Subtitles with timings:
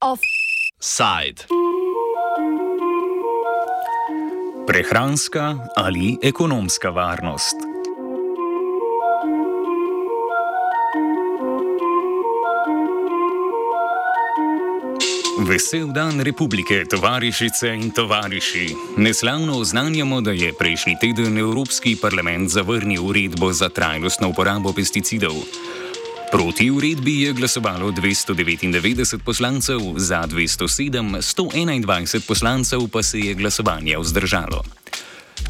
[0.00, 1.46] Offside.
[4.66, 7.69] Prehranska ali ekonomska varnost.
[15.40, 18.74] Vesel dan republike, tovarišice in tovariši.
[18.96, 25.34] Neslavno oznanjamo, da je prejšnji teden Evropski parlament zavrnil uredbo za trajnostno uporabo pesticidov.
[26.32, 34.79] Proti uredbi je glasovalo 299 poslancev, za 207, 121 poslancev pa se je glasovanje vzdržalo.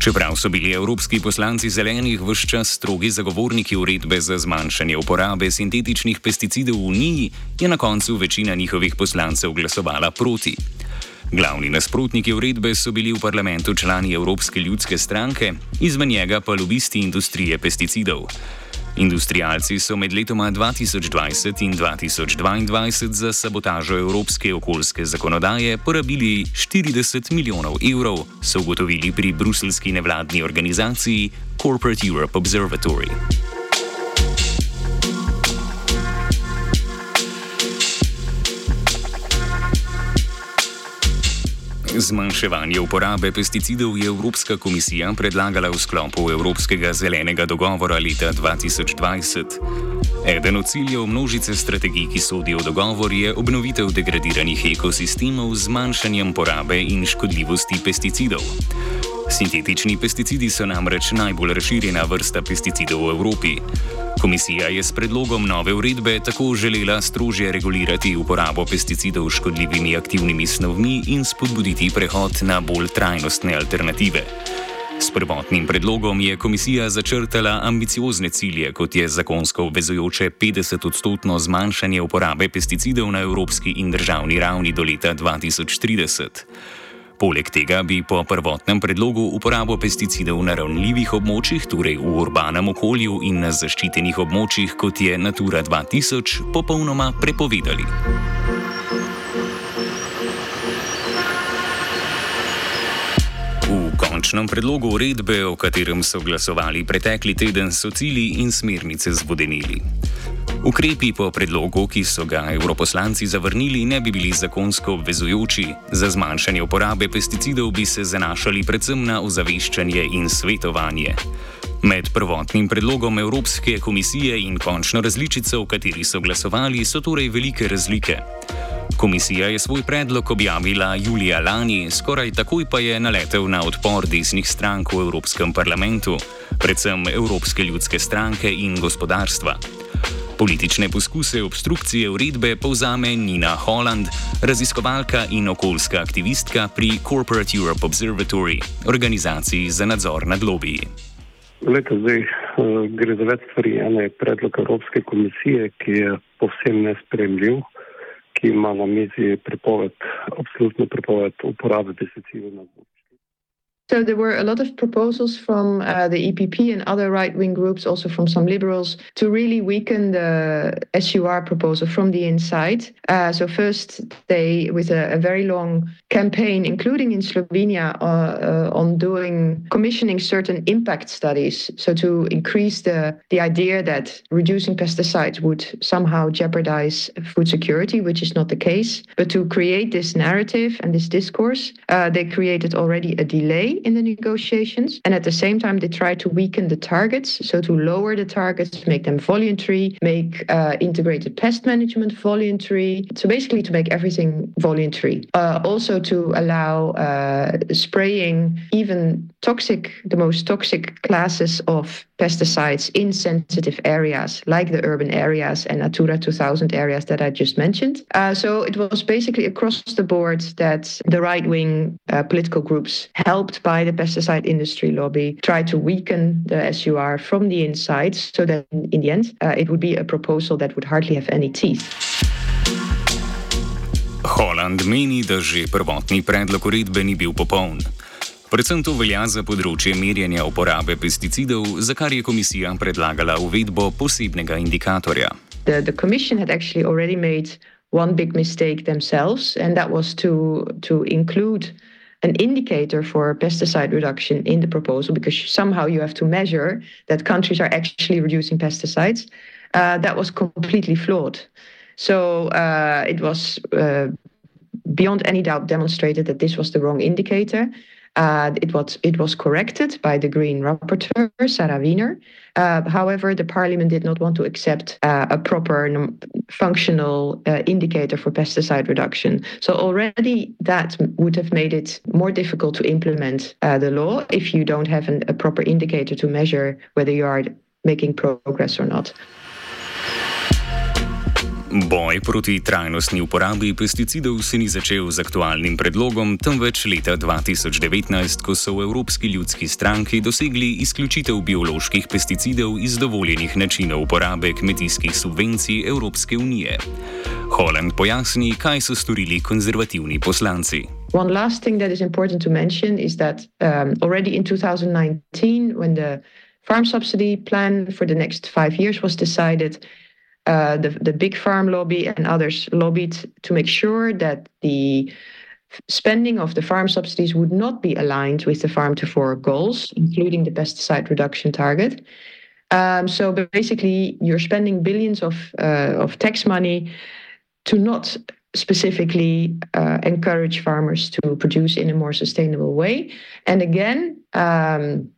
[0.01, 6.21] Čeprav so bili evropski poslanci zelenih vse čas strogi zagovorniki uredbe za zmanjšanje uporabe sintetičnih
[6.21, 10.57] pesticidov v Uniji, je na koncu večina njihovih poslancev glasovala proti.
[11.33, 16.99] Glavni nasprotniki uredbe so bili v parlamentu člani Evropske ljudske stranke, izven njega pa lobisti
[16.99, 18.25] industrije pesticidov.
[18.97, 27.77] Industrijalci so med letoma 2020 in 2022 za sabotažo evropske okoljske zakonodaje porabili 40 milijonov
[27.93, 31.31] evrov, so ugotovili pri bruselski nevladni organizaciji
[31.63, 33.60] Corporate Europe Observatory.
[41.91, 49.59] Zmanjševanje uporabe pesticidov je Evropska komisija predlagala v sklopu Evropskega zelenega dogovora leta 2020.
[50.27, 56.33] Eden od ciljev množice strategij, ki sodijo v dogovor, je obnovitev degradiranih ekosistemov z zmanjšanjem
[56.33, 58.43] porabe in škodljivosti pesticidov.
[59.31, 63.53] Sintetični pesticidi so namreč najbolj razširjena vrsta pesticidov v Evropi.
[64.21, 70.47] Komisija je s predlogom nove uredbe tako želela strožje regulirati uporabo pesticidov s škodljivimi aktivnimi
[70.47, 74.25] snovmi in spodbuditi prehod na bolj trajnostne alternative.
[75.01, 82.49] S prvotnim predlogom je komisija začrtala ambiciozne cilje, kot je zakonsko obvezujoče 50-odstotno zmanjšanje uporabe
[82.49, 86.29] pesticidov na evropski in državni ravni do leta 2030.
[87.21, 93.19] Poleg tega bi po prvotnem predlogu uporabo pesticidov na ravnljivih območjih, torej v urbanem okolju
[93.29, 97.85] in na zaščitenih območjih, kot je Natura 2000, popolnoma prepovedali.
[103.69, 109.83] V končnem predlogu uredbe, o katerem so glasovali pretekli teden, so cilji in smernice zvodenili.
[110.65, 115.67] Ukrepi po predlogu, ki so ga europoslanci zavrnili, ne bi bili zakonsko obvezujoči.
[115.93, 121.15] Za zmanjšanje uporabe pesticidov bi se zanašali predvsem na ozaveščanje in svetovanje.
[121.83, 127.69] Med prvotnim predlogom Evropske komisije in končno različico, v kateri so glasovali, so torej velike
[127.69, 128.19] razlike.
[128.97, 134.49] Komisija je svoj predlog objavila julija lani, skoraj takoj pa je naletel na odpor desnih
[134.49, 136.19] strank v Evropskem parlamentu,
[136.59, 139.57] predvsem Evropske ljudske stranke in gospodarstva.
[140.43, 144.07] Politične poskuse obstrukcije uredbe povzame Nina Holland,
[144.51, 148.57] raziskovalka in okoljska aktivistka pri Corporate Europe Observatory,
[148.93, 150.83] organizaciji za nadzor nad lobiji.
[151.73, 152.29] Leta, zdaj, uh,
[152.99, 153.73] gre za več stvari.
[153.89, 157.61] Ena je predlog Evropske komisije, ki je povsem nespremljiv,
[158.37, 159.97] ki ima na mizi prepoved,
[160.41, 163.00] absolutno prepoved uporabe pesticidov na gozdu.
[163.91, 167.87] So there were a lot of proposals from uh, the EPP and other right-wing groups,
[167.87, 172.89] also from some liberals, to really weaken the SUR proposal from the inside.
[173.09, 178.71] Uh, so first, they, with a, a, very long campaign, including in Slovenia, uh, uh,
[178.73, 181.69] on doing commissioning certain impact studies.
[181.77, 188.23] So to increase the the idea that reducing pesticides would somehow jeopardize food security, which
[188.23, 189.03] is not the case.
[189.17, 193.95] But to create this narrative and this discourse, uh, they created already a delay in
[193.95, 195.01] the negotiations.
[195.05, 197.47] And at the same time, they try to weaken the targets.
[197.47, 203.07] So to lower the targets, make them voluntary, make uh, integrated pest management voluntary.
[203.17, 205.29] So basically, to make everything voluntary.
[205.35, 213.13] Uh, also to allow uh, spraying even toxic, the most toxic classes of pesticides in
[213.13, 218.03] sensitive areas like the urban areas and Natura 2000 areas that I just mentioned.
[218.15, 223.09] Uh, so it was basically across the board that the right wing uh, political groups,
[223.15, 228.43] helped by the pesticide industry lobby, tried to weaken the SUR from the inside so
[228.51, 231.51] that in the end uh, it would be a proposal that would hardly have any
[231.63, 231.85] teeth.
[234.25, 237.79] Holland meni, da že prvotni predlog uredbe ni bil popoln.
[238.51, 244.59] Predvsem to velja za področje merjenja uporabe pesticidov, za kar je komisija predlagala uvedbo posebnega
[244.59, 245.31] indikatorja.
[245.65, 247.55] The, the commission had actually already made
[247.91, 251.71] one big mistake themselves, and that was to, to include
[252.23, 257.25] an indicator for pesticide reduction in the proposal because somehow you have to measure that
[257.25, 259.29] countries are actually reducing pesticides.
[259.73, 261.41] Uh, that was completely flawed.
[261.97, 264.09] So uh, it was uh,
[264.95, 267.71] beyond any doubt demonstrated that this was the wrong indicator.
[268.17, 272.19] Uh, it was it was corrected by the Green rapporteur Sarah Wiener.
[272.57, 276.09] Uh, however, the Parliament did not want to accept uh, a proper
[276.51, 279.45] functional uh, indicator for pesticide reduction.
[279.61, 284.53] So already that would have made it more difficult to implement uh, the law if
[284.53, 287.45] you don't have an, a proper indicator to measure whether you are
[287.85, 289.13] making progress or not.
[291.71, 298.59] Boj proti trajnostni uporabi pesticidov se ni začel z aktualnim predlogom, temveč leta 2019, ko
[298.59, 305.87] so v Evropski ljudski stranki dosegli izključitev bioloških pesticidov iz dovoljenih načinov uporabe kmetijskih subvencij
[305.87, 306.75] Evropske unije.
[307.55, 310.83] Holland pojasni, kaj so storili konzervativni poslanci.
[311.15, 315.95] One last thing that is important to mention is that um, already in 2019, when
[315.95, 316.19] the
[316.67, 319.79] farm subsidy plan for the next five years was decided,
[320.51, 325.13] uh, the, the big farm lobby and others lobbied to make sure that the
[325.89, 329.93] spending of the farm subsidies would not be aligned with the farm to fork goals,
[329.97, 332.05] including the pesticide reduction target.
[332.73, 336.91] Um, so basically, you're spending billions of uh, of tax money
[337.67, 338.17] to not
[338.55, 343.13] specifically uh, encourage farmers to produce in a more sustainable way.
[343.47, 345.11] And again, um,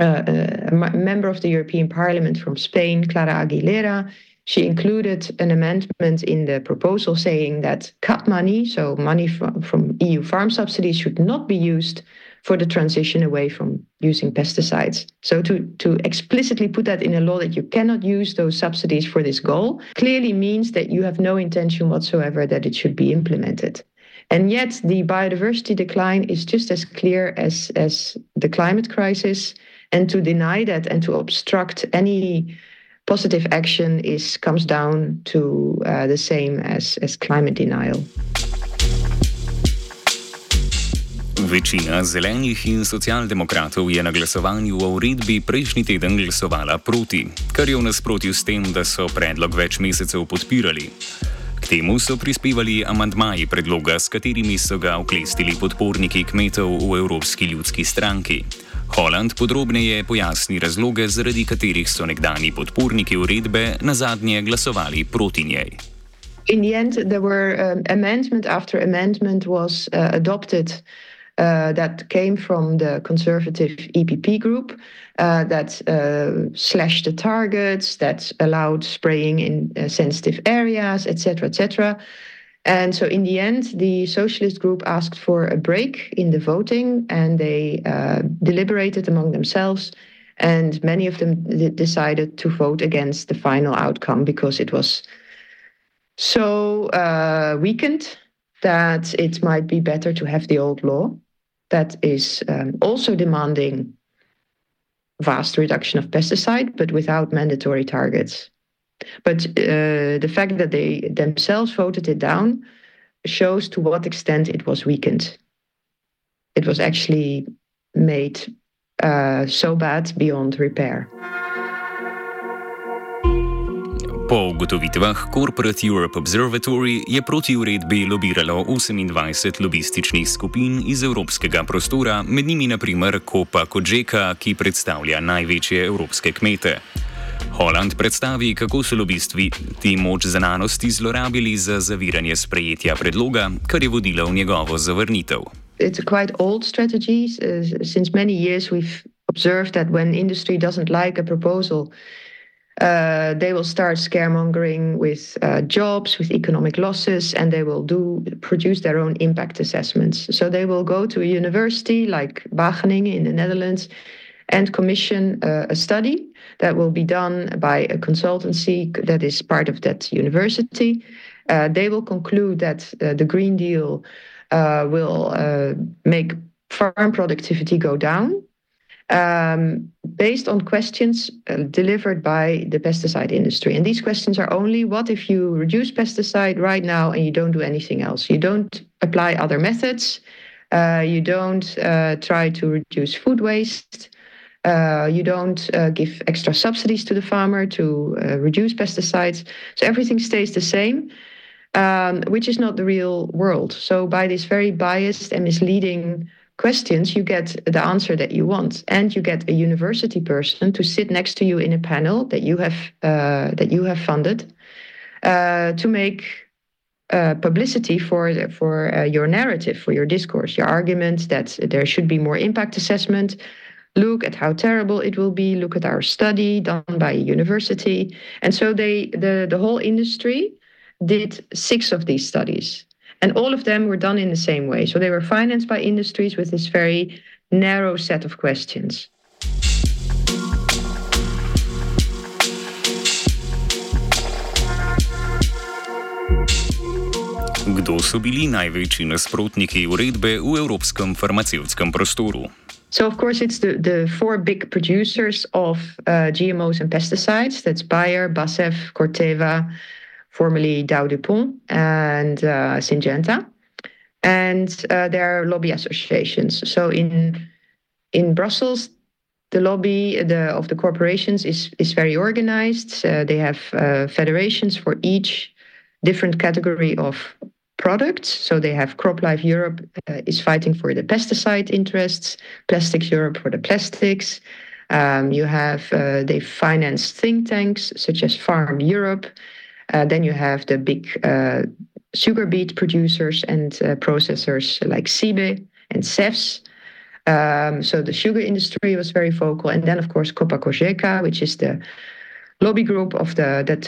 [0.00, 4.10] uh, a member of the European Parliament from Spain, Clara Aguilera,
[4.50, 9.96] she included an amendment in the proposal saying that cut money, so money from, from
[10.00, 12.02] EU farm subsidies, should not be used
[12.42, 15.06] for the transition away from using pesticides.
[15.22, 19.06] So to, to explicitly put that in a law that you cannot use those subsidies
[19.06, 23.12] for this goal clearly means that you have no intention whatsoever that it should be
[23.12, 23.84] implemented.
[24.30, 29.54] And yet the biodiversity decline is just as clear as, as the climate crisis.
[29.92, 32.56] And to deny that and to obstruct any
[33.10, 37.98] positive action is comes down to uh, the same as, as climate denial.
[41.50, 47.74] Večina zelenih in socialdemokratov je na glasovanju o uredbi prejšnji teden glasovala proti, kar je
[47.74, 50.86] v nasprotju s tem, da so predlog več mesecev podpirali.
[51.58, 57.50] K temu so prispevali amantmaji predloga, s katerimi so ga oklestili podporniki kmetov v Evropski
[57.50, 58.69] ljudski stranki.
[58.96, 65.70] Holland podrobneje pojasni razloge, zaradi katerih so nekdani podporniki uredbe na zadnje glasovali proti njej.
[66.48, 70.72] In the end, there were um, amendment after amendment was uh, adopted
[71.38, 74.72] uh, that came from the conservative EPP group
[75.18, 81.96] uh, that uh, slashed the targets, that allowed spraying in uh, sensitive areas, etc., etc.
[82.64, 87.06] And so, in the end, the socialist group asked for a break in the voting
[87.08, 89.92] and they uh, deliberated among themselves.
[90.36, 95.02] And many of them decided to vote against the final outcome because it was
[96.16, 98.16] so uh, weakened
[98.62, 101.14] that it might be better to have the old law
[101.70, 103.94] that is um, also demanding
[105.22, 108.50] vast reduction of pesticide, but without mandatory targets.
[109.24, 112.64] But uh, the fact that they themselves voted it down
[113.26, 115.36] shows to what extent it was weakened.
[116.56, 117.46] It was actually
[117.94, 118.40] made
[119.02, 121.08] uh, so bad beyond repair.
[124.30, 132.22] Po ugotovitvah Corporate Europe Observatory je proti uredbi lobiralo 28 lobističnih skupin iz evropskega prostora,
[132.22, 136.78] med njimi naprimer Kopa Kodžeka, ki predstavlja največje evropske kmete.
[137.52, 139.50] Holland predstavi, kako so lobisti
[139.82, 145.40] ti moč znanosti zlorabili za zaviranje sprejetja predloga, kar je vodilo v njegovo zavrnitev.
[145.78, 147.24] It's a quite old strategy.
[147.24, 151.90] Uh, since many years, we've observed that when industry doesn't like a proposal,
[152.80, 158.24] uh, they will start scaremongering with uh, jobs, with economic losses, and they will do
[158.40, 160.34] produce their own impact assessments.
[160.36, 163.88] So they will go to a university like Wageningen in the Netherlands
[164.48, 166.29] and commission uh, a study
[166.60, 171.04] that will be done by a consultancy that is part of that university.
[171.48, 174.04] Uh, they will conclude that uh, the Green Deal
[174.52, 175.72] uh, will uh,
[176.04, 176.32] make
[176.70, 178.42] farm productivity go down.
[179.08, 183.74] Um, based on questions uh, delivered by the pesticide industry.
[183.74, 187.50] And these questions are only what if you reduce pesticide right now and you don't
[187.50, 188.30] do anything else?
[188.30, 190.20] You don't apply other methods,
[190.72, 191.66] you don't
[192.22, 194.10] try to reduce food waste.
[194.64, 199.44] Uh, you don't uh, give extra subsidies to the farmer to uh, reduce pesticides.
[199.76, 201.10] So everything stays the same,
[201.74, 203.72] um, which is not the real world.
[203.72, 208.84] So, by this very biased and misleading questions, you get the answer that you want,
[208.88, 212.42] and you get a university person to sit next to you in a panel that
[212.42, 214.52] you have uh, that you have funded
[215.22, 216.22] uh, to make
[217.14, 222.18] uh, publicity for for your narrative, for your discourse, your argument that there should be
[222.18, 223.36] more impact assessment.
[223.96, 225.56] Look at how terrible it will be.
[225.56, 230.52] Look at our study done by a university, and so they the the whole industry
[231.04, 232.86] did six of these studies,
[233.20, 234.86] and all of them were done in the same way.
[234.86, 237.20] So they were financed by industries with this very
[237.50, 239.10] narrow set of questions.
[247.80, 252.59] Kdo so bili največji nasprotniki uredbe v evropskem farmacevtskem prostoru?
[252.90, 257.62] So, of course, it's the, the four big producers of uh, GMOs and pesticides.
[257.62, 259.72] That's Bayer, BASF, Corteva,
[260.30, 263.46] formerly Dow DuPont, and uh, Syngenta.
[264.22, 266.68] And uh, there are lobby associations.
[266.70, 267.48] So, in
[268.12, 268.90] in Brussels,
[269.50, 273.04] the lobby the, of the corporations is is very organized.
[273.04, 275.54] Uh, they have uh, federations for each
[276.04, 277.16] different category of
[277.80, 278.28] products.
[278.28, 282.36] So they have CropLife Europe uh, is fighting for the pesticide interests,
[282.68, 284.40] Plastics Europe for the plastics.
[284.90, 289.26] Um, you have uh, they finance think tanks such as Farm Europe.
[289.92, 291.62] Uh, then you have the big uh,
[292.14, 296.60] sugar beet producers and uh, processors like CIBE and CEFS.
[297.26, 301.42] Um, so the sugar industry was very vocal, and then of course Copa Cogeca, which
[301.42, 301.80] is the
[302.60, 303.82] lobby group of the that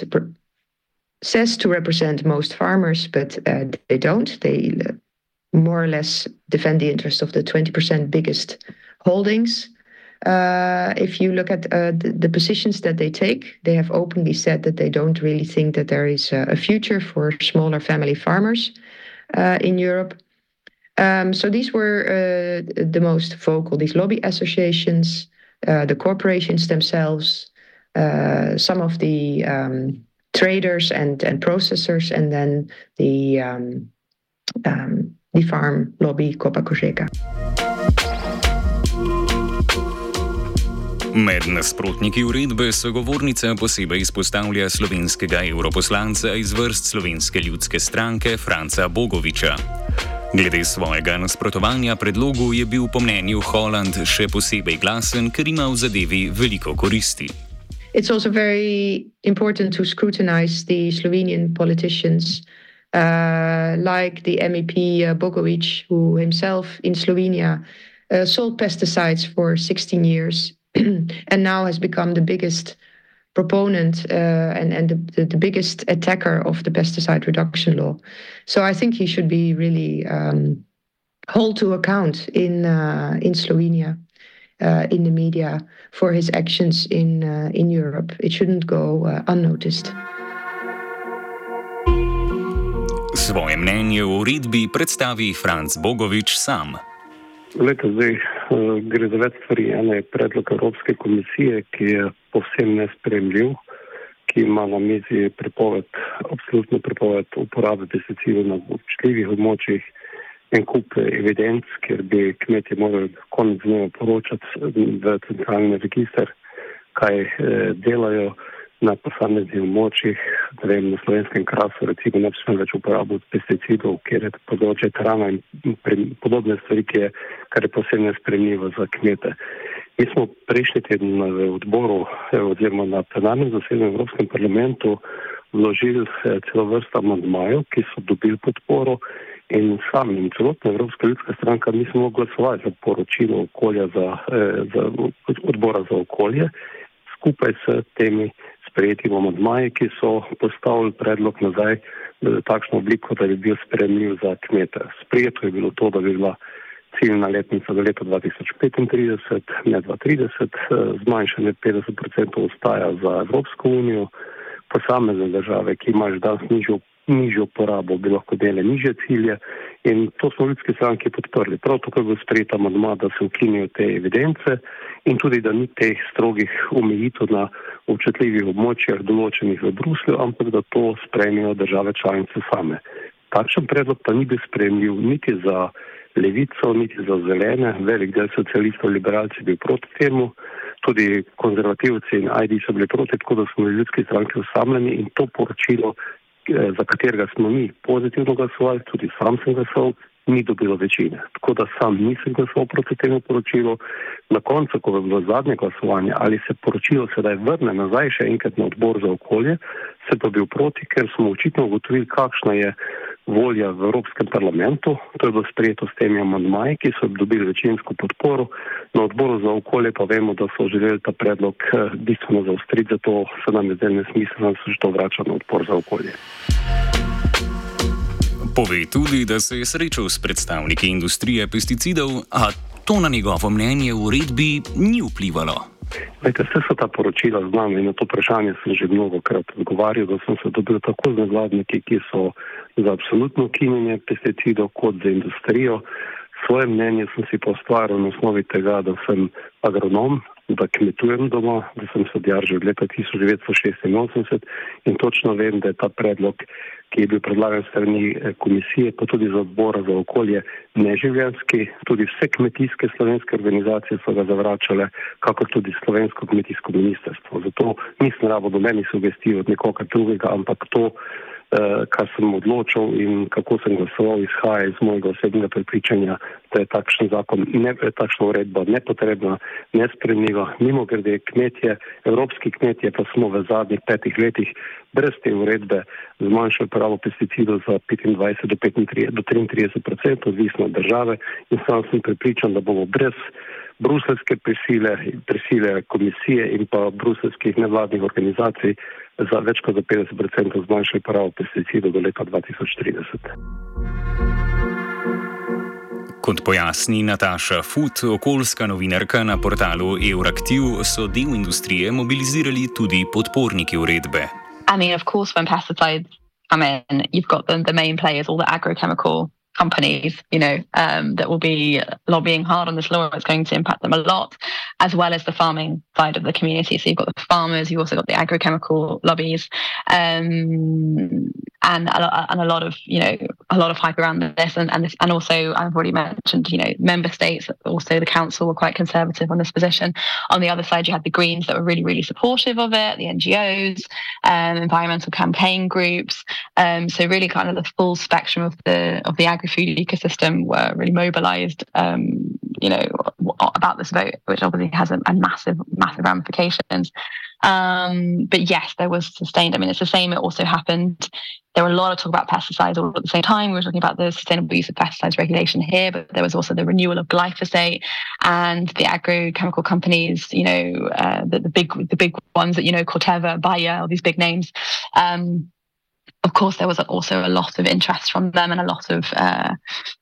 [1.22, 4.38] says to represent most farmers, but uh, they don't.
[4.40, 4.92] They uh,
[5.52, 8.64] more or less defend the interests of the 20% biggest
[9.00, 9.68] holdings.
[10.26, 14.32] Uh, if you look at uh, the, the, positions that they take, they have openly
[14.32, 18.14] said that they don't really think that there is a, a future for smaller family
[18.14, 18.72] farmers
[19.34, 20.14] uh, in Europe.
[20.96, 25.26] Um, so these were uh, the most vocal, these lobby associations,
[25.62, 27.50] the corporations themselves,
[27.96, 30.04] some of the um,
[30.42, 32.68] traders and, and processors, and then
[32.98, 33.90] the, um,
[34.66, 37.06] um, the farm lobby Copa Cogeca.
[41.14, 49.56] Med nasprotniki uredbe sogovornica posebej izpostavlja slovenskega europoslanca iz vrst slovenske ljudske stranke Franca Bogoviča.
[50.34, 55.76] Glede svojega nasprotovanja predlogu je bil po mnenju Holland še posebej glasen, ker ima v
[55.76, 57.51] zadevi veliko koristi.
[57.94, 62.42] It's also very important to scrutinize the Slovenian politicians,
[62.94, 67.64] uh, like the MEP uh, Bogovic, who himself in Slovenia
[68.10, 72.76] uh, sold pesticides for 16 years and now has become the biggest
[73.34, 77.96] proponent uh, and, and the, the, biggest attacker of the pesticide reduction law.
[78.44, 80.62] So I think he should be really um,
[81.28, 83.98] held to account in uh, in Slovenia
[84.90, 85.58] in the media
[85.92, 88.12] for his actions in uh, in Europe.
[88.20, 89.92] It shouldn't go uh, unnoticed.
[93.14, 96.76] Svoje mnenje o uredbi predstavi Franz Bogovič sam.
[97.54, 99.68] Leta, zdaj, uh, gre za več stvari.
[99.72, 103.52] Eno je predlog Evropske komisije, ki je povsem nespremljiv,
[104.32, 105.84] ki ima na mizi prepoved,
[106.30, 109.84] absolutno prepoved uporabe pesticidov na občutljivih območjih
[110.52, 116.32] en kup evidenc, ker bi kmetje morali konec dneva poročati v centralni register,
[116.98, 118.34] kaj eh, delajo
[118.82, 120.22] na posameznih območjih,
[120.60, 124.90] da vem, na slovenskem krasu recimo ne bi smeli več uporabljati pesticidov, ker je področje
[124.98, 125.76] trana in
[126.24, 127.10] podobne stvari, ki je,
[127.54, 129.36] kar je posebno nespremljivo za kmete.
[130.00, 132.02] Mi smo prejšnji teden v odboru
[132.34, 134.96] oziroma na plenarnem zasedanju v Evropskem parlamentu
[135.54, 138.98] vložili eh, celo vrsto amandmajev, ki so dobili podporo
[139.58, 144.82] in sam in celotna Evropska ljudska stranka nismo glasovali za poročilo okolja za, eh, za
[145.42, 146.48] odbora za okolje
[147.22, 148.30] skupaj s temi
[148.70, 151.76] sprejetimi amadmaji, ki so postavili predlog nazaj
[152.22, 154.80] v takšno obliko, da bi bil spremljiv za kmete.
[155.02, 156.34] Sprejeto je bilo to, da bi bila
[156.98, 164.06] ciljna letnica za leto 2035, ne 2030, eh, zmanjšanje 50% ostaja za Evropsko unijo,
[164.72, 169.36] posamezne države, ki imajo danes nižjo nižjo porabo, bi lahko dele niže cilje
[169.84, 171.58] in to smo v ljudski stranki podprli.
[171.58, 174.58] Prav tako je bil sprejet amadma, da se ukinijo te evidence
[175.04, 177.48] in tudi, da ni teh strogih omejitev na
[177.90, 182.78] občutljivih območjah določenih v Bruslju, ampak da to spremijo države članice same.
[183.34, 185.70] Takšen predlog pa ni bil spremljiv niti za
[186.16, 190.30] levico, niti za zelene, velik del socialistov, liberalci bil proti temu,
[190.84, 195.08] tudi konzervativci in ID so bili proti, tako da smo v ljudski stranki osamljeni in
[195.14, 195.94] to poročilo
[196.48, 199.92] za katerega smo mi pozitivno glasovali, tudi sam sem glasoval,
[200.26, 201.22] ni dobilo večine.
[201.32, 203.78] Tako da sam nisem glasoval proti temu poročilu.
[204.30, 208.56] Na koncu, ko je bilo zadnje glasovanje, ali se poročilo sedaj vrne nazaj še enkrat
[208.56, 209.56] na odbor za okolje,
[210.08, 212.74] se pa bil proti, ker smo očitno ugotovili, kakšna je
[213.26, 214.96] volja v Evropskem parlamentu.
[215.18, 218.46] To je bilo sprejeto s temi amandmaji, ki so dobili večinsko podporo.
[218.94, 223.24] Na odboru za okolje pa vemo, da so želeli ta predlog eh, bistveno zaostriti, zato
[223.44, 226.12] se nam je zdaj nesmiselno, da se že to vrača na odbor za okolje.
[228.56, 232.52] Pove tudi, da se je srečal s predstavniki industrije pesticidov, a
[232.84, 235.72] to na njegovo mnenje v uredbi ni vplivalo.
[236.22, 240.06] Vse so ta poročila z nami in na to vprašanje sem že mnogo krat odgovarjal,
[240.06, 242.32] da sem se dobil tako z nevladniki, ki so
[242.76, 245.80] za absolutno ukinjanje pesticidov, kot za industrijo.
[246.46, 249.28] Svoje mnenje sem si postvaril na osnovi tega, da sem
[249.62, 254.46] agronom, da kmetujem doma, da sem sadjar že od leta 1986
[254.84, 256.42] in točno vem, da je ta predlog,
[256.90, 260.42] ki je bil predlagan strani eh, komisije, pa tudi za odbora za okolje,
[260.74, 261.66] neživljenski.
[261.86, 264.88] Tudi vse kmetijske slovenske organizacije so ga zavračale,
[265.20, 267.40] kakor tudi slovensko kmetijsko ministrstvo.
[267.44, 270.90] Zato nisem rabo do meni sugestij od nekoga drugega, ampak to,
[271.92, 276.16] kar sem odločil in kako sem glasoval, izhaja iz mojega osebnega prepričanja,
[276.52, 279.38] da je takšen zakon, ne, takšna uredba nepotrebna,
[279.72, 280.46] nespremljiva.
[280.60, 284.54] Mimo grede kmetje, evropski kmetje pa smo v zadnjih petih letih
[284.92, 285.82] brez te uredbe
[286.20, 291.16] zmanjšali porabo pesticidov za 25 do, 35, do 33 odstotkov, odvisno od države
[291.50, 293.16] in sam sem prepričan, da bomo brez
[293.78, 298.74] bruselske prisile, prisile komisije in pa bruselskih nevladnih organizacij
[299.30, 303.32] za več kot za 50% zmanjšali porabo pesticidov do leta 2030.
[306.22, 313.76] Kot pojasni Nataša Fut, okoljska novinarka na portalu Euraktiv, so del industrije mobilizirali tudi podporniki
[313.76, 314.28] uredbe.
[314.70, 316.06] I mean, of course, when pesticides
[316.50, 321.16] come in, you've got the, the main players, all the agrochemical companies, you know, um,
[321.16, 323.10] that will be lobbying hard on this law.
[323.12, 324.36] It's going to impact them a lot,
[324.82, 326.76] as well as the farming side of the community.
[326.76, 329.48] So you've got the farmers, you've also got the agrochemical lobbies,
[329.86, 331.32] um,
[331.64, 333.16] and a, and a lot of you know
[333.50, 336.58] a lot of hype around this, and and, this, and also I've already mentioned you
[336.58, 339.94] know member states, also the council were quite conservative on this position.
[340.30, 342.98] On the other side, you had the Greens that were really really supportive of it,
[342.98, 343.84] the NGOs,
[344.24, 346.24] um, environmental campaign groups.
[346.56, 350.72] Um, so really kind of the full spectrum of the of the agri-food ecosystem were
[350.74, 351.62] really mobilised.
[351.76, 352.86] Um, you know
[353.40, 356.92] about this vote, which obviously has a, a massive massive ramifications.
[357.42, 359.54] Um, but yes, there was sustained.
[359.54, 360.12] I mean, it's the same.
[360.12, 361.10] It also happened.
[361.54, 363.50] There were a lot of talk about pesticides all at the same time.
[363.50, 366.54] We were talking about the sustainable use of pesticides regulation here, but there was also
[366.54, 367.82] the renewal of glyphosate
[368.22, 370.32] and the agrochemical companies.
[370.32, 373.88] You know, uh, the, the, big the big ones that you know, Corteva, Bayer, all
[373.88, 374.52] these big names.
[374.94, 375.50] Um,
[376.24, 379.04] of course, there was also a lot of interest from them and a lot of
[379.14, 379.54] uh,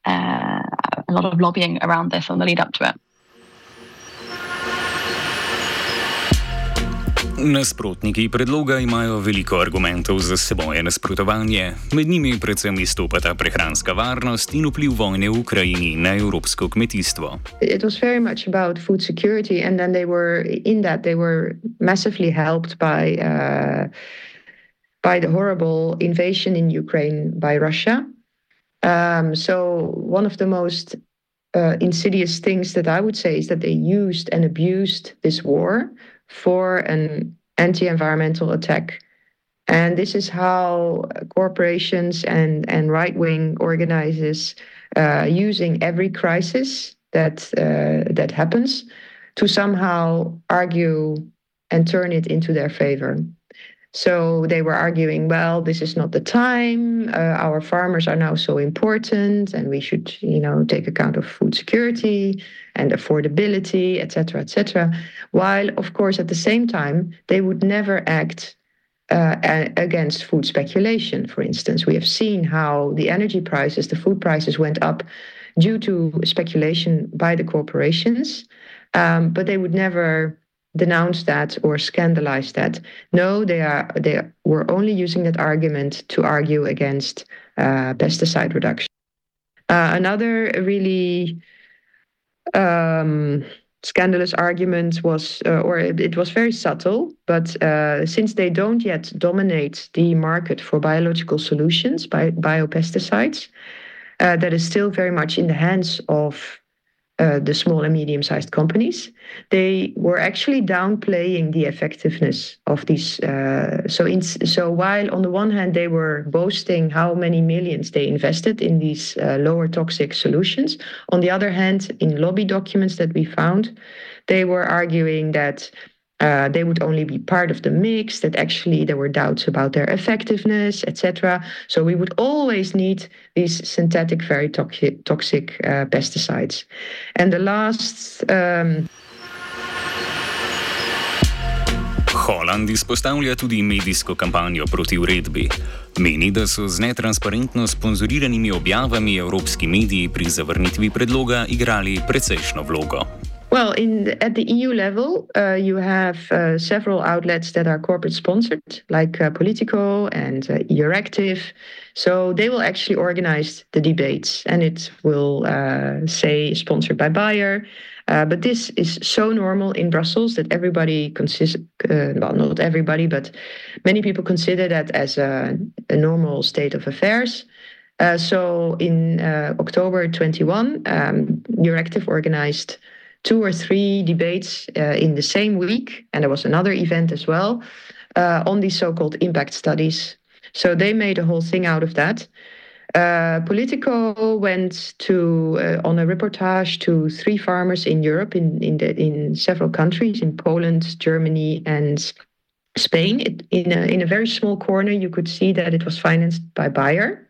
[0.05, 0.63] uh,
[1.11, 2.97] a lot of lobbying around this on the lead up to it.
[7.41, 14.67] Nasprotniki predloga imajo veliko argumentov za seboj nasprotovanje, med njimi predvsem izstopata prehranska varnost in
[14.69, 17.39] vpliv vojne v Ukrajini na evropsko kmetijstvo.
[17.61, 21.57] It was very much about food security, and then they were in that they were
[21.81, 23.89] massively helped by uh,
[25.03, 28.05] by the horrible invasion in Ukraine by Russia.
[28.83, 30.97] Um, so one of the most
[31.55, 35.91] uh, insidious things that I would say is that they used and abused this war
[36.29, 39.03] for an anti environmental attack.
[39.69, 41.05] And this is how
[41.37, 44.55] corporations and, and right wing organizers
[44.97, 48.85] uh, using every crisis that uh, that happens
[49.37, 51.17] to somehow argue
[51.71, 53.19] and turn it into their favor.
[53.93, 57.09] So they were arguing, well, this is not the time.
[57.09, 61.27] Uh, our farmers are now so important, and we should, you know, take account of
[61.27, 62.41] food security
[62.77, 64.93] and affordability, etc., etc.
[65.33, 68.57] While, of course, at the same time, they would never act
[69.11, 71.27] uh, against food speculation.
[71.27, 75.03] For instance, we have seen how the energy prices, the food prices, went up
[75.59, 78.47] due to speculation by the corporations,
[78.95, 80.39] um, but they would never
[80.77, 82.81] denounce that or scandalize that.
[83.13, 87.25] No, they are they were only using that argument to argue against
[87.57, 88.89] uh, pesticide reduction.
[89.69, 91.41] Uh, another really
[92.55, 93.45] um,
[93.83, 98.83] scandalous argument was, uh, or it, it, was very subtle, but uh, since they don't
[98.83, 103.49] yet dominate the market for biological solutions, by biopesticides,
[104.21, 106.60] uh, that is still very much in the hands of
[107.21, 109.11] the small and medium sized companies,
[109.51, 113.21] they were actually downplaying the effectiveness of these.
[113.21, 117.91] Uh, so, in, so while on the one hand they were boasting how many millions
[117.91, 120.79] they invested in these uh, lower toxic solutions,
[121.11, 123.79] on the other hand, in lobby documents that we found,
[124.27, 125.71] they were arguing that
[126.21, 129.73] uh, they would only be part of the mix, that actually there were doubts about
[129.73, 131.43] their effectiveness, etc.
[131.69, 136.65] So we would always need these synthetic, very toxic, toxic uh, pesticides.
[137.17, 138.25] And the last.
[138.31, 138.89] Um,
[142.13, 145.49] Holland izpostavlja tudi medijsko kampanjo proti uredbi.
[145.99, 153.20] Meni, da so z netransparentno sponzoriranimi objavami evropski mediji pri zavrnitvi predloga igrali precejšno vlogo.
[153.51, 157.81] Well, in the, at the EU level, uh, you have uh, several outlets that are
[157.81, 161.53] corporate sponsored, like uh, Politico and uh, Euractiv.
[161.95, 167.67] So they will actually organize the debates, and it will uh, say sponsored by Bayer.
[168.07, 173.09] Uh, but this is so normal in Brussels that everybody consists, uh, well, not everybody,
[173.09, 173.33] but
[173.85, 175.59] many people consider that as a,
[175.89, 177.45] a normal state of affairs.
[178.17, 179.21] so in
[179.59, 181.43] October 21, um,
[182.07, 182.79] organized
[183.23, 187.27] two or three debates uh, in the same week, and there was another event as
[187.27, 187.63] well
[188.17, 190.17] uh, on these so-called impact studies.
[190.53, 192.27] So they made a whole thing out of that.
[192.95, 198.79] Uh, Politico went to uh, on a reportage to three farmers in Europe, in in,
[198.79, 202.13] the, in several countries, in Poland, Germany, and
[202.77, 203.21] Spain.
[203.21, 206.43] It, in a in a very small corner, you could see that it was financed
[206.55, 207.30] by Bayer.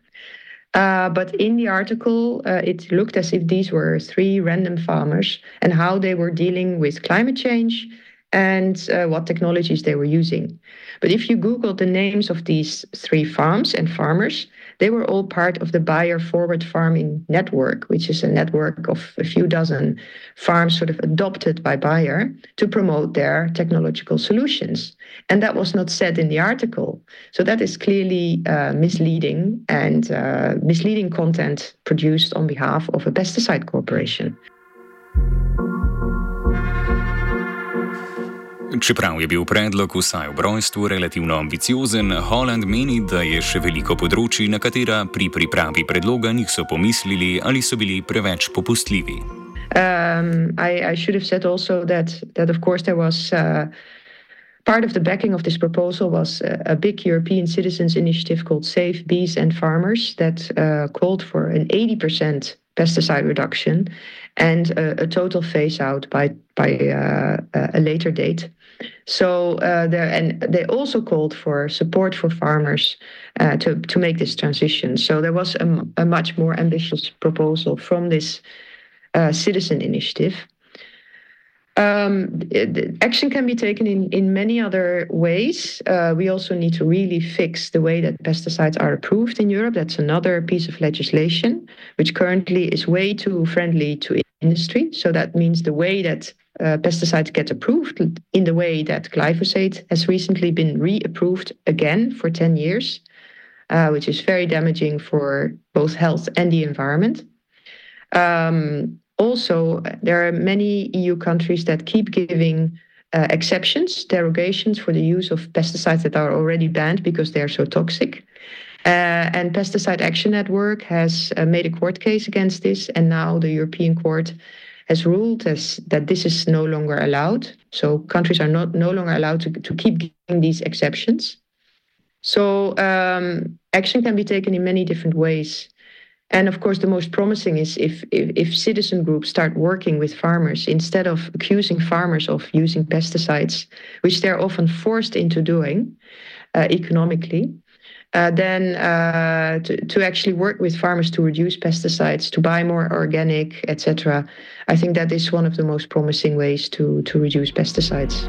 [0.73, 5.39] Uh, but in the article, uh, it looked as if these were three random farmers
[5.61, 7.87] and how they were dealing with climate change
[8.31, 10.57] and uh, what technologies they were using.
[11.01, 14.47] But if you Google the names of these three farms and farmers,
[14.81, 19.13] they were all part of the Bayer Forward Farming Network, which is a network of
[19.19, 19.99] a few dozen
[20.35, 24.95] farms sort of adopted by Bayer to promote their technological solutions.
[25.29, 26.99] And that was not said in the article.
[27.31, 33.11] So that is clearly uh, misleading and uh, misleading content produced on behalf of a
[33.11, 34.35] pesticide corporation.
[38.79, 43.97] Čeprav je bil predlog vsaj ob rojstvu relativno ambiciozen, Holland meni, da je še veliko
[43.99, 49.17] področji, na katera pri pripravi predloga niso pomislili ali so bili preveč popustljivi.
[49.75, 53.67] Um, I, I should have said also that, that of course, there was uh,
[54.63, 58.65] part of the backing of this proposal was a, a, big European citizens initiative called
[58.65, 63.89] Save Bees and Farmers that uh, called for an 80% pesticide reduction
[64.37, 67.37] and a, a total phase out by by uh,
[67.73, 68.49] a later date.
[69.05, 72.97] So uh, there, and they also called for support for farmers
[73.39, 74.97] uh, to to make this transition.
[74.97, 78.41] So there was a, a much more ambitious proposal from this
[79.13, 80.35] uh, citizen initiative.
[81.77, 82.41] Um,
[83.01, 85.81] action can be taken in, in many other ways.
[85.87, 89.73] Uh, we also need to really fix the way that pesticides are approved in Europe.
[89.73, 94.91] That's another piece of legislation, which currently is way too friendly to industry.
[94.93, 98.01] So that means the way that uh, pesticides get approved,
[98.33, 102.99] in the way that glyphosate has recently been reapproved again for 10 years,
[103.69, 107.23] uh, which is very damaging for both health and the environment.
[108.11, 112.77] Um, also, there are many EU countries that keep giving
[113.13, 117.47] uh, exceptions, derogations for the use of pesticides that are already banned because they are
[117.47, 118.23] so toxic.
[118.85, 123.37] Uh, and Pesticide Action Network has uh, made a court case against this, and now
[123.37, 124.33] the European Court
[124.87, 127.47] has ruled as, that this is no longer allowed.
[127.71, 131.37] So countries are not no longer allowed to, to keep giving these exceptions.
[132.21, 135.69] So um, action can be taken in many different ways.
[136.31, 140.13] And of course, the most promising is if, if, if, citizen groups start working with
[140.13, 143.65] farmers instead of accusing farmers of using pesticides,
[144.01, 145.95] which they're often forced into doing
[146.55, 147.53] uh, economically.
[148.13, 152.91] Uh, then uh, to, to actually work with farmers to reduce pesticides, to buy more
[152.91, 154.27] organic, etc.
[154.67, 158.27] I think that is one of the most promising ways to, to reduce pesticides.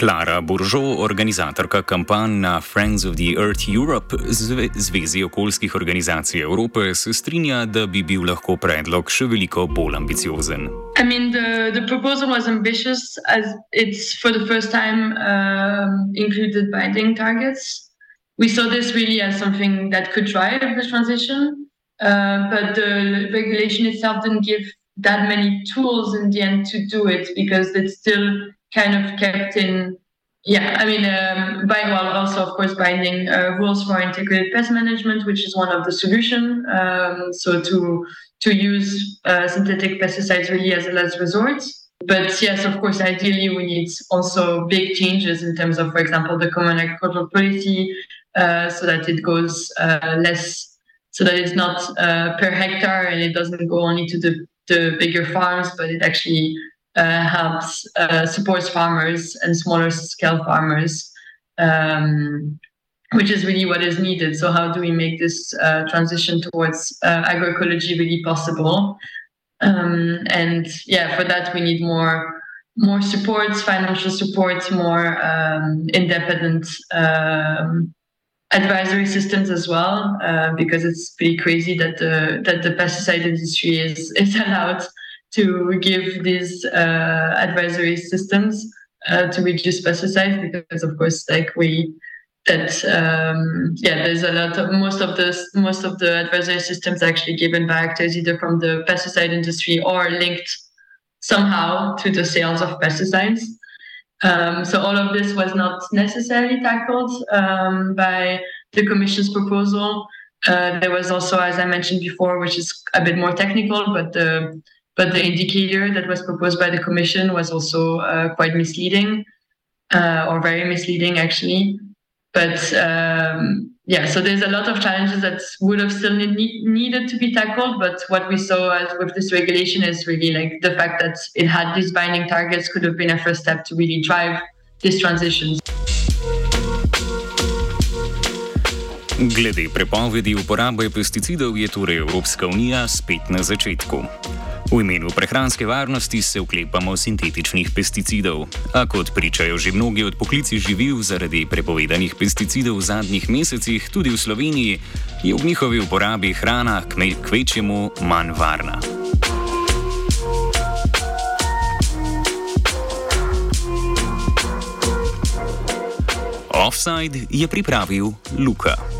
[0.00, 6.94] Klara Buržo, organizatorka kampanj na Friends of the Earth Europe, zve, Zvezi okoljskih organizacij Evrope,
[6.94, 10.70] se strinja, da bi bil lahko predlog še veliko bolj ambiciozen.
[10.96, 16.70] I mean, the, the proposal was ambitious as it's for the first time um, included
[16.72, 17.90] binding targets.
[18.38, 21.68] We saw this really as something that could drive the transition,
[22.00, 24.64] uh, but the regulation itself didn't give
[25.04, 29.56] that many tools in the end to do it because it's still kind of kept
[29.56, 29.96] in
[30.44, 34.70] yeah i mean um, by well also of course binding uh, rules for integrated pest
[34.70, 38.06] management which is one of the solution um, so to
[38.40, 41.62] to use uh, synthetic pesticides really as a last resort.
[42.06, 46.38] But yes, of course, ideally we need also big changes in terms of, for example,
[46.38, 47.94] the common agricultural policy,
[48.34, 50.78] uh, so that it goes uh, less,
[51.10, 54.96] so that it's not uh, per hectare and it doesn't go only to the, the
[54.98, 56.56] bigger farms, but it actually
[56.96, 61.10] helps uh, supports farmers and smaller scale farmers,
[61.58, 62.58] um,
[63.12, 64.36] which is really what is needed.
[64.36, 68.96] So how do we make this uh, transition towards agroecology really possible?
[69.60, 72.40] Um, and yeah, for that we need more
[72.76, 77.92] more supports, financial support, more um, independent um,
[78.52, 83.78] advisory systems as well, uh, because it's pretty crazy that the that the pesticide industry
[83.78, 84.82] is is allowed
[85.34, 88.66] to give these uh, advisory systems
[89.08, 91.94] uh, to reduce pesticides, because of course, like we
[92.46, 97.02] that um, yeah, there's a lot of most of the most of the advisory systems
[97.02, 100.50] actually given by actors either from the pesticide industry or linked
[101.20, 103.42] somehow to the sales of pesticides.
[104.22, 108.40] Um, so all of this was not necessarily tackled um, by
[108.72, 110.06] the Commission's proposal.
[110.46, 114.12] Uh, there was also, as I mentioned before, which is a bit more technical, but
[114.12, 114.62] the
[114.96, 119.24] but the indicator that was proposed by the Commission was also uh, quite misleading,
[119.94, 121.78] uh, or very misleading actually
[122.32, 127.08] but um, yeah, so there's a lot of challenges that would have still need, needed
[127.08, 127.80] to be tackled.
[127.80, 131.48] But what we saw as with this regulation is really like the fact that it
[131.48, 134.40] had these binding targets could have been a first step to really drive
[134.80, 135.58] this transition.
[139.20, 144.04] Glede prepovedi uporabe pesticidov je torej Evropska unija spet na začetku.
[144.70, 150.62] V imenu prehranske varnosti se uklepamo sintetičnih pesticidov, a kot pričajo že mnogi od poklici
[150.62, 154.78] živil zaradi prepovedanih pesticidov v zadnjih mesecih, tudi v Sloveniji,
[155.26, 158.78] je v njihovi uporabi hrana k večjemu manj varna.
[166.54, 168.99] Offside je pripravil Luka.